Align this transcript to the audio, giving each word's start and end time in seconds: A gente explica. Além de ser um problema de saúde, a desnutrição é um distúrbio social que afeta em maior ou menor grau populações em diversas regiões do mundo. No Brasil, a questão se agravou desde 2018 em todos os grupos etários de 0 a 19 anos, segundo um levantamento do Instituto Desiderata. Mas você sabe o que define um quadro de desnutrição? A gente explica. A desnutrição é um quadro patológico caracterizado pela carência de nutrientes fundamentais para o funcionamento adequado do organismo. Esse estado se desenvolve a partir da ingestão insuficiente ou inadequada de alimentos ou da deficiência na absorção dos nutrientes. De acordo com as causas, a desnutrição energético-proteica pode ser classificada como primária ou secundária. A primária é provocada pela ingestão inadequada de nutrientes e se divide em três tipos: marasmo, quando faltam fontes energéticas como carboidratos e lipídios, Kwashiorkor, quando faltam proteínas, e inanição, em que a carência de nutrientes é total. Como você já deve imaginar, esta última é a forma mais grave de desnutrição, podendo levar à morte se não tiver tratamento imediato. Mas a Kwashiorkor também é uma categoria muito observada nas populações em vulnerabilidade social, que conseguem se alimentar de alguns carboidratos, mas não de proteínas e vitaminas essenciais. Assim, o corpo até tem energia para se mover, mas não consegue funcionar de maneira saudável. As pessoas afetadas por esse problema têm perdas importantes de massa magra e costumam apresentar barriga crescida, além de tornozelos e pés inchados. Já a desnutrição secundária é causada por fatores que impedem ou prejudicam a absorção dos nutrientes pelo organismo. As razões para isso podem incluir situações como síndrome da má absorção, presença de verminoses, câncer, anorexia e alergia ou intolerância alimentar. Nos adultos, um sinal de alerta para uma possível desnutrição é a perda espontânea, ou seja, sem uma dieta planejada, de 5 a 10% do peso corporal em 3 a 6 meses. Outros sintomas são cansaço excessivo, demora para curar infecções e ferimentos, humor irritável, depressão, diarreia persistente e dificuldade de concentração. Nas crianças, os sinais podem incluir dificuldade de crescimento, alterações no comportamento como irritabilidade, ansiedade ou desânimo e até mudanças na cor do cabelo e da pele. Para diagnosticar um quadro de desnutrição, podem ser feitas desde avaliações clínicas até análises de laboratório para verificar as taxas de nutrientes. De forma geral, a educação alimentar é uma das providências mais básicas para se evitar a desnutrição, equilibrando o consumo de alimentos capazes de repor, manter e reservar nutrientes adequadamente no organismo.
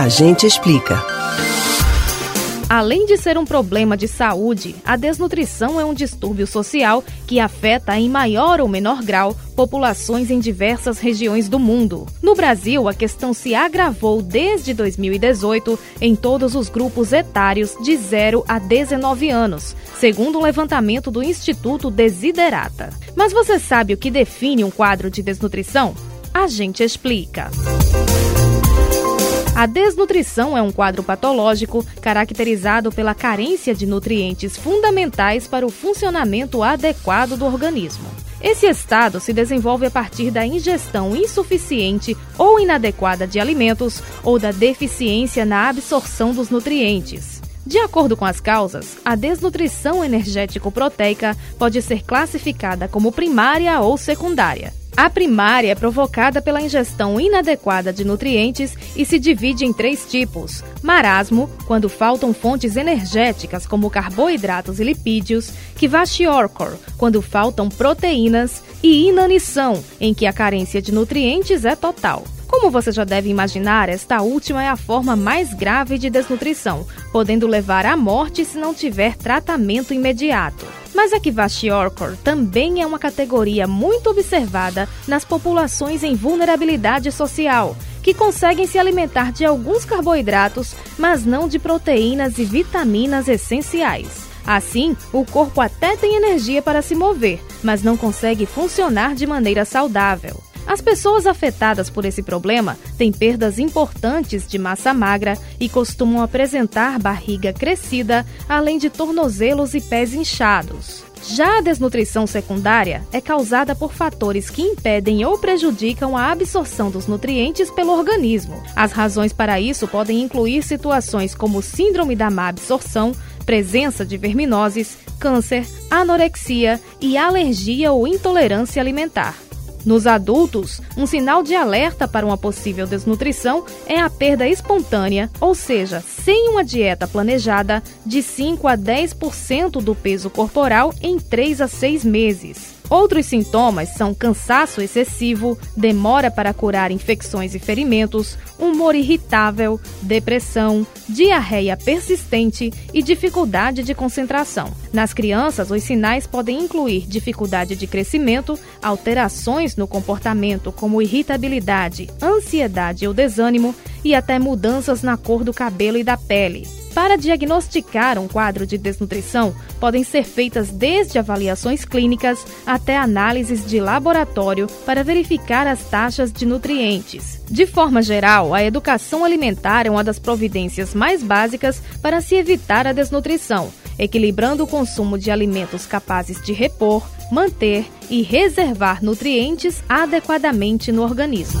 A 0.00 0.08
gente 0.08 0.46
explica. 0.46 0.98
Além 2.70 3.04
de 3.04 3.18
ser 3.18 3.36
um 3.36 3.44
problema 3.44 3.98
de 3.98 4.08
saúde, 4.08 4.74
a 4.82 4.96
desnutrição 4.96 5.78
é 5.78 5.84
um 5.84 5.92
distúrbio 5.92 6.46
social 6.46 7.04
que 7.26 7.38
afeta 7.38 7.94
em 7.98 8.08
maior 8.08 8.62
ou 8.62 8.66
menor 8.66 9.02
grau 9.02 9.36
populações 9.54 10.30
em 10.30 10.40
diversas 10.40 10.98
regiões 10.98 11.50
do 11.50 11.58
mundo. 11.58 12.06
No 12.22 12.34
Brasil, 12.34 12.88
a 12.88 12.94
questão 12.94 13.34
se 13.34 13.54
agravou 13.54 14.22
desde 14.22 14.72
2018 14.72 15.78
em 16.00 16.16
todos 16.16 16.54
os 16.54 16.70
grupos 16.70 17.12
etários 17.12 17.76
de 17.82 17.94
0 17.94 18.42
a 18.48 18.58
19 18.58 19.28
anos, 19.28 19.76
segundo 19.98 20.38
um 20.38 20.42
levantamento 20.42 21.10
do 21.10 21.22
Instituto 21.22 21.90
Desiderata. 21.90 22.88
Mas 23.14 23.34
você 23.34 23.58
sabe 23.58 23.92
o 23.92 23.98
que 23.98 24.10
define 24.10 24.64
um 24.64 24.70
quadro 24.70 25.10
de 25.10 25.22
desnutrição? 25.22 25.94
A 26.32 26.46
gente 26.46 26.82
explica. 26.82 27.50
A 29.60 29.66
desnutrição 29.66 30.56
é 30.56 30.62
um 30.62 30.72
quadro 30.72 31.02
patológico 31.02 31.84
caracterizado 32.00 32.90
pela 32.90 33.14
carência 33.14 33.74
de 33.74 33.84
nutrientes 33.84 34.56
fundamentais 34.56 35.46
para 35.46 35.66
o 35.66 35.70
funcionamento 35.70 36.62
adequado 36.62 37.36
do 37.36 37.44
organismo. 37.44 38.08
Esse 38.40 38.64
estado 38.64 39.20
se 39.20 39.34
desenvolve 39.34 39.84
a 39.84 39.90
partir 39.90 40.30
da 40.30 40.46
ingestão 40.46 41.14
insuficiente 41.14 42.16
ou 42.38 42.58
inadequada 42.58 43.26
de 43.26 43.38
alimentos 43.38 44.02
ou 44.24 44.38
da 44.38 44.50
deficiência 44.50 45.44
na 45.44 45.68
absorção 45.68 46.32
dos 46.32 46.48
nutrientes. 46.48 47.42
De 47.66 47.76
acordo 47.76 48.16
com 48.16 48.24
as 48.24 48.40
causas, 48.40 48.96
a 49.04 49.14
desnutrição 49.14 50.02
energético-proteica 50.02 51.36
pode 51.58 51.82
ser 51.82 52.02
classificada 52.02 52.88
como 52.88 53.12
primária 53.12 53.78
ou 53.80 53.98
secundária. 53.98 54.79
A 54.96 55.08
primária 55.08 55.72
é 55.72 55.74
provocada 55.74 56.42
pela 56.42 56.60
ingestão 56.60 57.20
inadequada 57.20 57.92
de 57.92 58.04
nutrientes 58.04 58.74
e 58.96 59.04
se 59.04 59.18
divide 59.18 59.64
em 59.64 59.72
três 59.72 60.04
tipos: 60.10 60.62
marasmo, 60.82 61.48
quando 61.66 61.88
faltam 61.88 62.34
fontes 62.34 62.76
energéticas 62.76 63.66
como 63.66 63.90
carboidratos 63.90 64.80
e 64.80 64.84
lipídios, 64.84 65.52
Kwashiorkor, 65.78 66.76
quando 66.98 67.22
faltam 67.22 67.68
proteínas, 67.68 68.62
e 68.82 69.08
inanição, 69.08 69.82
em 70.00 70.14
que 70.14 70.26
a 70.26 70.32
carência 70.32 70.80
de 70.80 70.92
nutrientes 70.92 71.64
é 71.64 71.76
total. 71.76 72.24
Como 72.46 72.70
você 72.70 72.90
já 72.90 73.04
deve 73.04 73.28
imaginar, 73.28 73.88
esta 73.88 74.22
última 74.22 74.64
é 74.64 74.68
a 74.68 74.76
forma 74.76 75.14
mais 75.14 75.54
grave 75.54 75.98
de 75.98 76.10
desnutrição, 76.10 76.86
podendo 77.12 77.46
levar 77.46 77.86
à 77.86 77.96
morte 77.96 78.44
se 78.44 78.58
não 78.58 78.74
tiver 78.74 79.16
tratamento 79.16 79.94
imediato. 79.94 80.66
Mas 81.02 81.14
a 81.14 81.18
Kwashiorkor 81.18 82.14
também 82.22 82.82
é 82.82 82.86
uma 82.86 82.98
categoria 82.98 83.66
muito 83.66 84.10
observada 84.10 84.86
nas 85.08 85.24
populações 85.24 86.04
em 86.04 86.14
vulnerabilidade 86.14 87.10
social, 87.10 87.74
que 88.02 88.12
conseguem 88.12 88.66
se 88.66 88.78
alimentar 88.78 89.32
de 89.32 89.42
alguns 89.42 89.86
carboidratos, 89.86 90.74
mas 90.98 91.24
não 91.24 91.48
de 91.48 91.58
proteínas 91.58 92.36
e 92.36 92.44
vitaminas 92.44 93.28
essenciais. 93.28 94.28
Assim, 94.46 94.94
o 95.10 95.24
corpo 95.24 95.62
até 95.62 95.96
tem 95.96 96.16
energia 96.16 96.60
para 96.60 96.82
se 96.82 96.94
mover, 96.94 97.40
mas 97.62 97.82
não 97.82 97.96
consegue 97.96 98.44
funcionar 98.44 99.14
de 99.14 99.26
maneira 99.26 99.64
saudável. 99.64 100.49
As 100.66 100.80
pessoas 100.80 101.26
afetadas 101.26 101.90
por 101.90 102.04
esse 102.04 102.22
problema 102.22 102.78
têm 102.96 103.12
perdas 103.12 103.58
importantes 103.58 104.46
de 104.46 104.58
massa 104.58 104.94
magra 104.94 105.36
e 105.58 105.68
costumam 105.68 106.22
apresentar 106.22 106.98
barriga 106.98 107.52
crescida, 107.52 108.26
além 108.48 108.78
de 108.78 108.90
tornozelos 108.90 109.74
e 109.74 109.80
pés 109.80 110.14
inchados. 110.14 111.10
Já 111.22 111.58
a 111.58 111.60
desnutrição 111.60 112.26
secundária 112.26 113.04
é 113.12 113.20
causada 113.20 113.74
por 113.74 113.92
fatores 113.92 114.48
que 114.48 114.62
impedem 114.62 115.24
ou 115.24 115.38
prejudicam 115.38 116.16
a 116.16 116.30
absorção 116.32 116.90
dos 116.90 117.06
nutrientes 117.06 117.70
pelo 117.70 117.92
organismo. 117.92 118.62
As 118.74 118.92
razões 118.92 119.32
para 119.32 119.60
isso 119.60 119.86
podem 119.86 120.22
incluir 120.22 120.62
situações 120.62 121.34
como 121.34 121.60
síndrome 121.60 122.16
da 122.16 122.30
má 122.30 122.48
absorção, 122.48 123.12
presença 123.44 124.04
de 124.04 124.16
verminoses, 124.16 124.96
câncer, 125.18 125.66
anorexia 125.90 126.80
e 127.00 127.18
alergia 127.18 127.92
ou 127.92 128.06
intolerância 128.06 128.80
alimentar. 128.80 129.36
Nos 129.84 130.06
adultos, 130.06 130.80
um 130.96 131.06
sinal 131.06 131.42
de 131.42 131.54
alerta 131.54 132.06
para 132.06 132.26
uma 132.26 132.36
possível 132.36 132.86
desnutrição 132.86 133.64
é 133.86 133.98
a 133.98 134.10
perda 134.10 134.46
espontânea, 134.46 135.30
ou 135.40 135.54
seja, 135.54 136.00
sem 136.00 136.48
uma 136.50 136.64
dieta 136.64 137.08
planejada, 137.08 137.82
de 138.04 138.22
5 138.22 138.68
a 138.68 138.76
10% 138.76 139.82
do 139.82 139.94
peso 139.94 140.28
corporal 140.28 140.94
em 141.00 141.18
3 141.18 141.62
a 141.62 141.68
6 141.68 142.04
meses. 142.04 142.79
Outros 142.90 143.26
sintomas 143.26 143.90
são 143.90 144.12
cansaço 144.12 144.80
excessivo, 144.80 145.56
demora 145.76 146.28
para 146.28 146.52
curar 146.52 146.90
infecções 146.90 147.54
e 147.54 147.60
ferimentos, 147.60 148.36
humor 148.58 148.96
irritável, 148.96 149.80
depressão, 150.02 150.84
diarreia 151.08 151.76
persistente 151.76 152.72
e 152.92 153.00
dificuldade 153.00 153.84
de 153.84 153.94
concentração. 153.94 154.72
Nas 154.92 155.14
crianças, 155.14 155.70
os 155.70 155.84
sinais 155.84 156.26
podem 156.26 156.58
incluir 156.58 157.06
dificuldade 157.06 157.76
de 157.76 157.86
crescimento, 157.86 158.58
alterações 158.82 159.76
no 159.76 159.86
comportamento 159.86 160.72
como 160.72 161.00
irritabilidade, 161.00 162.10
ansiedade 162.20 163.06
ou 163.06 163.14
desânimo 163.14 163.72
e 164.04 164.16
até 164.16 164.36
mudanças 164.40 165.00
na 165.00 165.16
cor 165.16 165.44
do 165.44 165.54
cabelo 165.54 165.96
e 165.96 166.02
da 166.02 166.16
pele. 166.16 166.79
Para 166.94 167.16
diagnosticar 167.16 168.18
um 168.18 168.26
quadro 168.26 168.66
de 168.66 168.76
desnutrição, 168.76 169.54
podem 169.78 170.02
ser 170.02 170.24
feitas 170.24 170.70
desde 170.70 171.18
avaliações 171.18 171.84
clínicas 171.84 172.44
até 172.66 172.96
análises 172.96 173.64
de 173.64 173.80
laboratório 173.80 174.66
para 174.84 175.04
verificar 175.04 175.66
as 175.66 175.82
taxas 175.84 176.32
de 176.32 176.44
nutrientes. 176.44 177.40
De 177.48 177.66
forma 177.66 178.02
geral, 178.02 178.52
a 178.52 178.62
educação 178.62 179.24
alimentar 179.24 179.86
é 179.86 179.90
uma 179.90 180.04
das 180.04 180.18
providências 180.18 180.94
mais 180.94 181.22
básicas 181.22 181.80
para 182.02 182.20
se 182.20 182.34
evitar 182.34 182.86
a 182.86 182.92
desnutrição, 182.92 183.72
equilibrando 183.98 184.64
o 184.64 184.66
consumo 184.66 185.16
de 185.16 185.30
alimentos 185.30 185.86
capazes 185.86 186.42
de 186.42 186.52
repor, 186.52 187.08
manter 187.30 187.86
e 188.08 188.22
reservar 188.22 189.02
nutrientes 189.02 189.82
adequadamente 189.88 190.90
no 190.90 191.02
organismo. 191.02 191.60